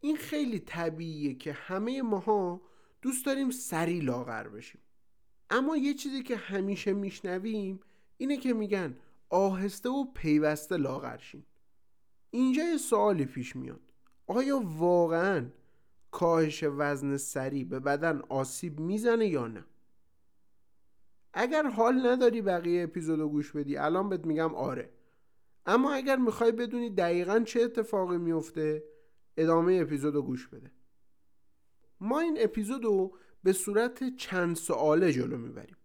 [0.00, 2.60] این خیلی طبیعیه که همه ماها
[3.02, 4.80] دوست داریم سری لاغر بشیم.
[5.50, 7.80] اما یه چیزی که همیشه میشنویم
[8.16, 8.96] اینه که میگن
[9.28, 11.42] آهسته و پیوسته لاغر شین.
[12.30, 13.80] اینجا یه سوالی پیش میاد.
[14.26, 15.46] آیا واقعا
[16.10, 19.64] کاهش وزن سریع به بدن آسیب می‌زنه یا نه؟
[21.32, 24.90] اگر حال نداری بقیه اپیزودو گوش بدی الان بهت میگم آره.
[25.66, 28.84] اما اگر می‌خوای بدونی دقیقا چه اتفاقی میفته
[29.42, 30.70] ادامه اپیزودو گوش بده.
[32.00, 35.76] ما این اپیزودو به صورت چند سواله جلو می‌بریم.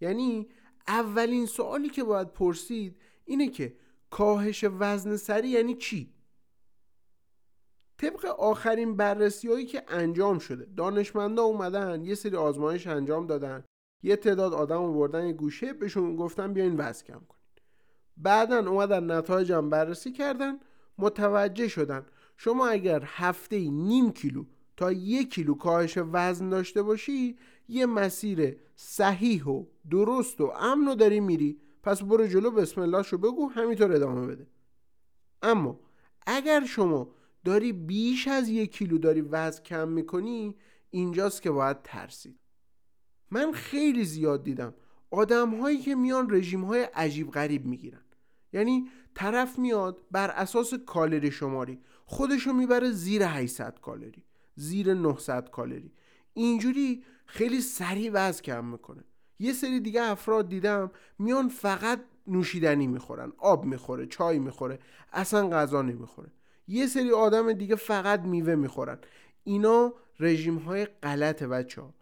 [0.00, 0.48] یعنی
[0.88, 3.76] اولین سوالی که باید پرسید اینه که
[4.10, 6.14] کاهش وزن سریع یعنی چی؟
[7.98, 13.64] طبق آخرین بررسی هایی که انجام شده دانشمندا اومدن یه سری آزمایش انجام دادن
[14.02, 17.62] یه تعداد آدم آوردن یه گوشه بهشون گفتن بیاین وزن کم کنید
[18.16, 20.60] بعدا اومدن نتایجم بررسی کردن
[20.98, 24.44] متوجه شدن شما اگر هفته نیم کیلو
[24.76, 27.36] تا یک کیلو کاهش وزن داشته باشی
[27.68, 31.60] یه مسیر صحیح و درست و امن رو داری میری.
[31.82, 34.46] پس برو جلو بسم الله شو بگو همینطور ادامه بده.
[35.42, 35.80] اما
[36.26, 40.56] اگر شما داری بیش از یک کیلو داری وزن کم می‌کنی
[40.90, 42.38] اینجاست که باید ترسید
[43.30, 44.74] من خیلی زیاد دیدم
[45.10, 48.02] آدم هایی که میان رژیم های عجیب غریب می‌گیرن.
[48.52, 51.80] یعنی طرف میاد بر اساس کالری شماری.
[52.04, 55.92] خودشو می‌بره زیر 800 کالری زیر 900 کالری.
[56.34, 59.04] اینجوری خیلی سریع وزن کم می‌کنه.
[59.38, 64.78] یه سری دیگه افراد دیدم میان فقط نوشیدنی می‌خورن آب می‌خوره چای می‌خوره
[65.12, 66.32] اصلا غذا نمی‌خوره.
[66.68, 68.98] یه سری آدم دیگه فقط میوه می‌خورن.
[69.44, 71.94] اینا رژیم های غلط بچه ها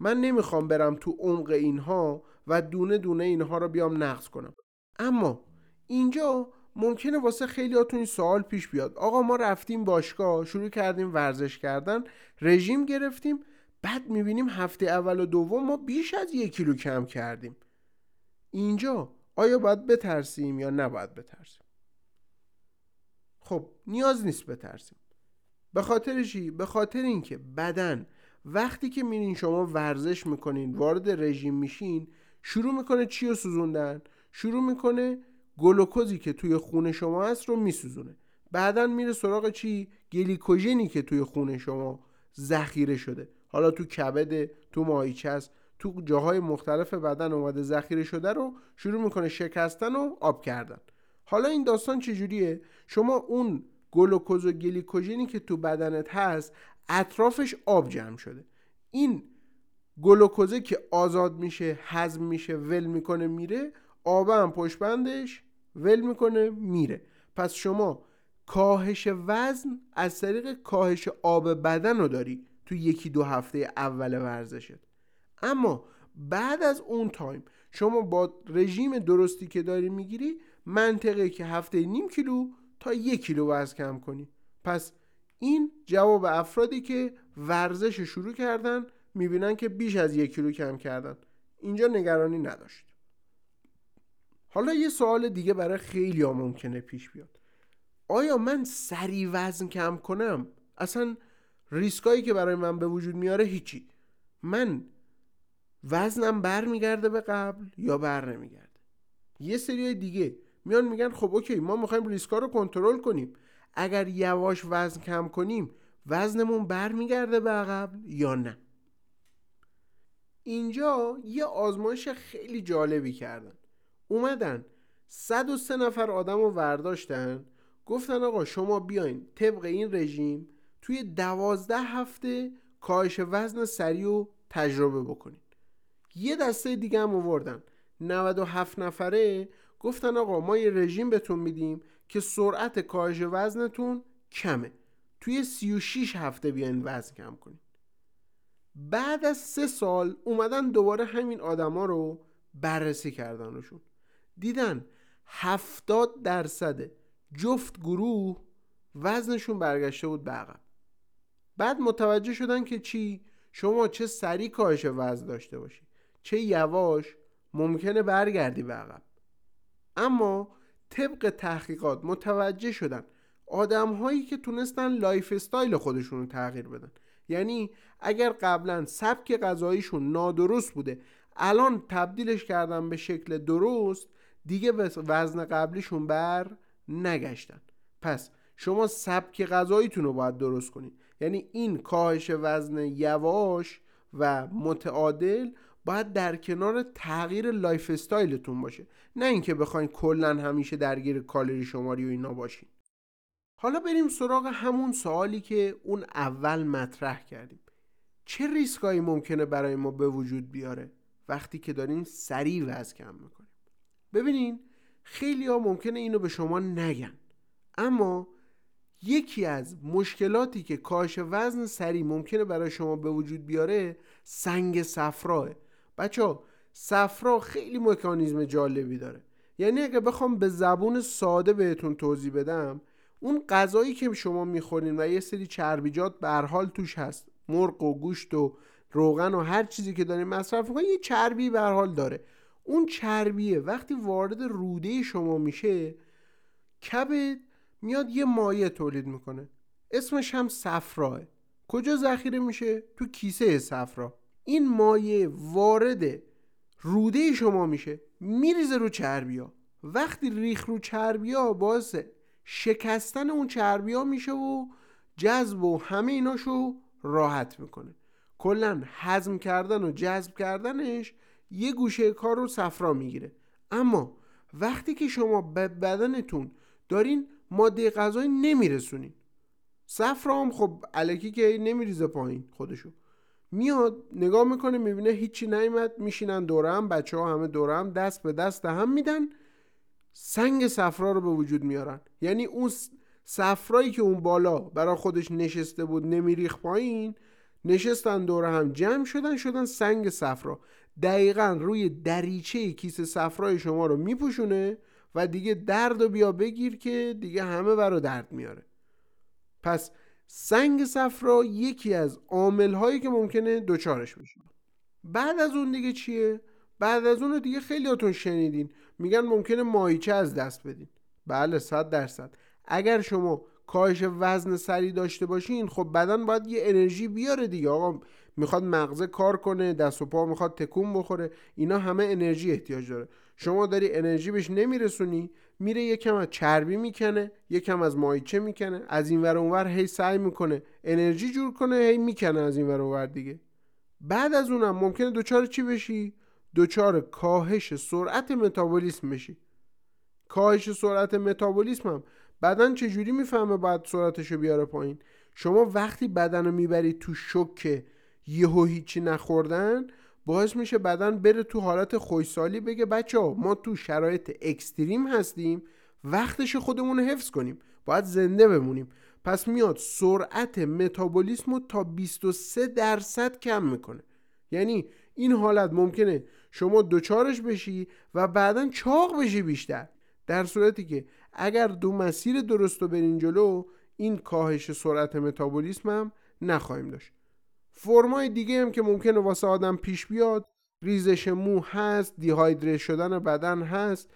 [0.00, 4.54] من نمی‌خوام برم تو عمق اینها و دونه دونه اینها رو بیام نقض کنم.
[4.98, 5.44] اما
[5.86, 8.94] اینجا ممکنه واسه خیلیاتون این سوال پیش بیاد.
[8.96, 12.04] آقا ما رفتیم باشگاه شروع کردیم ورزش کردن
[12.40, 13.40] رژیم گرفتیم
[13.82, 17.56] بعد می‌بینیم هفته اول و دوم ما بیش از یک کیلو کم کردیم.
[18.50, 21.64] اینجا آیا باید بترسیم یا نباید بترسیم؟
[23.40, 24.98] خب نیاز نیست بترسیم.
[25.72, 28.06] به خاطر چی؟ به خاطر اینکه بدن
[28.44, 32.08] وقتی که میرین شما ورزش می‌کنین وارد رژیم میشین
[32.42, 35.18] شروع می‌کنه چی رو سوزوندن؟ شروع می‌کنه
[35.60, 38.16] گلوکوزی که توی خون شما هست رو میسوزونه.
[38.52, 42.00] بعدا میره سراغ چی؟ گلیکوژنی که توی خون شما
[42.40, 43.28] ذخیره شده.
[43.48, 49.02] حالا تو کبد تو ماهیچه است تو جاهای مختلف بدن اومده ذخیره شده رو شروع
[49.04, 50.78] می‌کنه شکستن و آب کردن.
[51.24, 56.52] حالا این داستان چجوریه؟ شما اون گلوکوز و گلیکوژنی که تو بدنت هست
[56.88, 58.44] اطرافش آب جمع شده.
[58.90, 59.22] این
[60.02, 63.72] گلوکوزه که آزاد میشه هضم میشه ول می‌کنه میره
[64.04, 65.42] آب هم پشت بندش
[65.76, 67.02] ول می‌کنه میره.
[67.36, 68.04] پس شما
[68.46, 74.78] کاهش وزن از طریق کاهش آب بدن رو داری تو یکی دو هفته اول ورزشت.
[75.42, 75.84] اما
[76.16, 82.08] بعد از اون time شما با رژیم درستی که داری می‌گیری منطقه که هفته نیم
[82.08, 84.28] کیلو تا یک کیلو وزن کم کنی.
[84.64, 84.92] پس
[85.38, 91.16] این جواب افرادی که ورزش شروع کردن می‌بینن که بیش از یک کیلو کم کردن.
[91.58, 92.89] اینجا نگرانی نداشت.
[94.50, 97.28] حالا یه سوال دیگه برای خیلی ها ممکنه پیش بیاد.
[98.08, 100.46] آیا من سری وزن کم کنم؟
[100.78, 101.16] اصلا
[101.72, 103.88] ریسکایی که برای من به وجود میاره هیچی.
[104.42, 104.84] من
[105.84, 108.80] وزنم بر میگرده به قبل یا بر نمیگرده؟
[109.40, 113.32] یه سری دیگه میان میگن خب اوکی ما می‌خوایم ریسکا رو کنترل کنیم.
[113.74, 115.70] اگر یواش وزن کم کنیم
[116.06, 118.58] وزنمون برمیگرده به قبل یا نه؟
[120.42, 123.52] اینجا یه آزمایش خیلی جالبی کردن.
[124.10, 124.64] اومدن.
[125.08, 127.44] 103 نفر آدم رو ورداشتن.
[127.86, 130.48] گفتن آقا شما بیاین طبق این رژیم
[130.82, 135.56] توی دوازده هفته کاهش وزن سریع رو تجربه بکنید
[136.14, 137.62] یه دسته دیگه هم آوردن.
[138.00, 139.48] 97 نفره
[139.80, 144.72] گفتن آقا ما یه رژیم بهتون میدیم که سرعت کاهش وزنتون کمه.
[145.20, 147.60] توی 36 هفته بیاین وزن کم کنید
[148.74, 152.24] بعد از سه سال اومدن دوباره همین آدما رو
[152.54, 153.80] بررسی کردنشون.
[154.38, 154.84] دیدن
[155.26, 156.90] هفتاد درصد
[157.34, 158.44] جفت گروه
[158.94, 160.60] وزنشون برگشته بود به عقب.
[161.56, 165.82] بعد متوجه شدن که چی؟ شما چه سریع کاهش وزن داشته باشی.
[166.22, 167.16] چه یواش
[167.54, 169.02] ممکنه برگردی به عقب.
[169.96, 170.56] اما
[170.90, 173.04] طبق تحقیقات متوجه شدن
[173.46, 176.92] آدم هایی که تونستن lifestyle خودشون رو تغییر بدن.
[177.28, 181.00] یعنی اگر قبلا سبک غذاییشون نادرست بوده
[181.36, 184.08] الان تبدیلش کردن به شکل درست
[184.46, 186.56] دیگه به وزن قبلیشون بر
[186.88, 187.60] نگشتن.
[188.02, 193.80] پس شما سبک غذاییتون رو باید درست کنید یعنی این کاهش وزن یواش
[194.14, 195.50] و متعادل
[195.84, 198.86] باید در کنار تغییر lifestyle تون باشه.
[199.16, 202.68] نه اینکه بخواین کلا همیشه درگیر کالری شماری و اینا باشین.
[203.56, 207.60] حالا بریم سراغ همون سوالی که اون اول مطرح کردیم.
[208.24, 210.92] چه ریسکایی ممکنه برای ما به وجود بیاره
[211.28, 213.39] وقتی که داریم سریع وزن کم می‌کنیم؟
[214.14, 214.60] ببینین
[215.02, 217.12] خیلی ها ممکنه اینو به شما نگن.
[217.78, 218.28] اما
[219.02, 225.50] یکی از مشکلاتی که کاهش وزن سریع ممکنه برای شما به وجود بیاره سنگ صفراه
[225.98, 229.22] بچه ها صفرا خیلی مکانیزم جالبی داره.
[229.58, 232.80] یعنی اگه بخوام به زبون ساده بهتون توضیح بدم
[233.20, 237.28] اون غذایی که شما می‌خورین و یه سری چربیجات به حال توش هست.
[237.48, 238.56] مرغ و گوشت و
[238.92, 242.24] روغن و هر چیزی که داریم مصرف می‌کنین یه چربی به حال داره.
[242.70, 243.60] اون چربیه.
[243.60, 245.94] وقتی وارد روده شما میشه
[246.82, 247.38] کبد
[247.82, 249.48] میاد یه مایع تولید می‌کنه.
[249.90, 251.20] اسمش هم صفراه
[251.68, 254.18] کجا ذخیره میشه؟ تو کیسه صفرا.
[254.44, 256.22] این مایع وارد
[256.80, 258.00] روده شما میشه.
[258.20, 259.52] میریزه رو چربیا
[259.82, 261.96] وقتی ریخ رو چربیا باعث
[262.44, 264.66] شکستن اون چربیا میشه و
[265.16, 267.94] جذب و همه ایناشو راحت می‌کنه.
[268.38, 271.14] کلا هضم کردن و جذب کردنش
[271.50, 273.32] یه گوشه کار رو صفرا می‌گیره.
[273.70, 274.16] اما
[274.54, 276.50] وقتی که شما به بدنتون
[276.88, 279.14] دارین ماده غذایی نمیرسونین
[279.86, 282.90] صفرا هم خب علکی که نمیریزه پایین خودشو.
[283.52, 288.64] میاد نگاه می‌کنه می‌بینه هیچی نیومد میشینن دورم بچه ها همه دورم دست به دست
[288.64, 289.28] هم میدن.
[290.12, 292.00] سنگ صفرا رو به وجود میارن.
[292.20, 292.70] یعنی اون
[293.24, 297.14] صفرایی که اون بالا برای خودش نشسته بود نمیریخ پایین
[297.64, 300.60] نشستن دور هم جمع شدن شدن سنگ صفرا.
[301.02, 304.78] دقیقا روی دریچه کیسه صفرای شما رو میپوشونه
[305.14, 308.64] و دیگه درد و بیا بگیر که دیگه همه برا درد میاره.
[309.62, 309.90] پس
[310.26, 314.40] سنگ صفرا یکی از عامل که ممکنه دوچارش بشه.
[315.04, 316.40] بعد از اون دیگه چیه؟
[316.78, 318.70] بعد از اون دیگه خیلیاتون شنیدین.
[318.98, 320.88] میگن ممکنه ماهیچه از دست بدین.
[321.26, 322.34] بله صد درصد.
[322.64, 327.70] اگر شما کاهش وزن سری داشته باشین خب بدن باید یه انرژی بیاره دیگه.
[327.70, 328.00] آقا
[328.36, 333.08] می‌خواد مغزه کار کنه دست و پا می‌خواد تکون بخوره اینا همه انرژی احتیاج داره.
[333.36, 339.10] شما داری انرژی بهش نمیرسونی میره یکم از چربی می‌کنه یکم از مایچه می‌کنه از
[339.10, 343.06] این ور اونور هی سعی می‌کنه انرژی جور کنه هی می‌کنه از این ور اونور
[343.06, 343.40] دیگه.
[344.00, 346.14] بعد از اونم ممکنه دوچار چی بشی؟
[346.54, 349.36] دوچار کاهش سرعت متابولیسم بشی.
[350.28, 352.02] کاهش سرعت متابولیسم هم
[352.42, 354.98] بدن چجوری می‌فهمه بعد سرعتشو بیاره پایین؟
[355.34, 357.84] شما وقتی بدن رو می‌برید تو شک
[358.26, 359.86] یهو هیچی نخوردن
[360.26, 365.62] باعث میشه بدن بره تو حالت خوشسالی بگه بچه ما تو شرایط اکستریم هستیم
[366.04, 368.90] وقتش خودمون رو حفظ کنیم باید زنده بمونیم.
[369.24, 374.02] پس میاد سرعت متابولیسم رو تا 23 درصد کم می‌کنه.
[374.50, 379.88] یعنی این حالت ممکنه شما دوچارش بشی و بعدا چاق بشی بیشتر.
[380.26, 383.64] در صورتی که اگر دو مسیر درست رو برین جلو
[383.96, 387.12] این کاهش سرعت متابولیسم هم نخواهیم داشت.
[387.72, 390.46] فرمای دیگه هم که ممکنه واسه آدم پیش بیاد
[390.82, 394.10] ریزش مو هست دیهایدره شدن بدن هست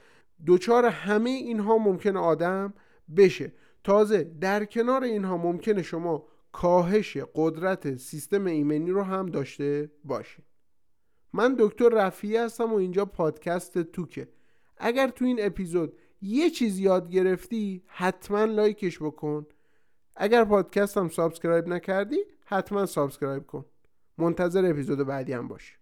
[0.47, 2.75] دچار همه اینها ممکنه آدم
[3.17, 3.53] بشه.
[3.85, 10.45] تازه در کنار اینها ممکنه شما کاهش قدرت سیستم ایمنی رو هم داشته باشید
[11.33, 14.29] من دکتر رفیعی هستم و اینجا پادکست توکه.
[14.77, 19.47] اگر تو این اپیزود یه چیز یاد گرفتی حتما like ش بکن.
[20.17, 23.65] اگر پادکستم subscribe نکردی حتما subscribe کن.
[24.19, 25.79] منتظر اپیزود بعدی هم باش.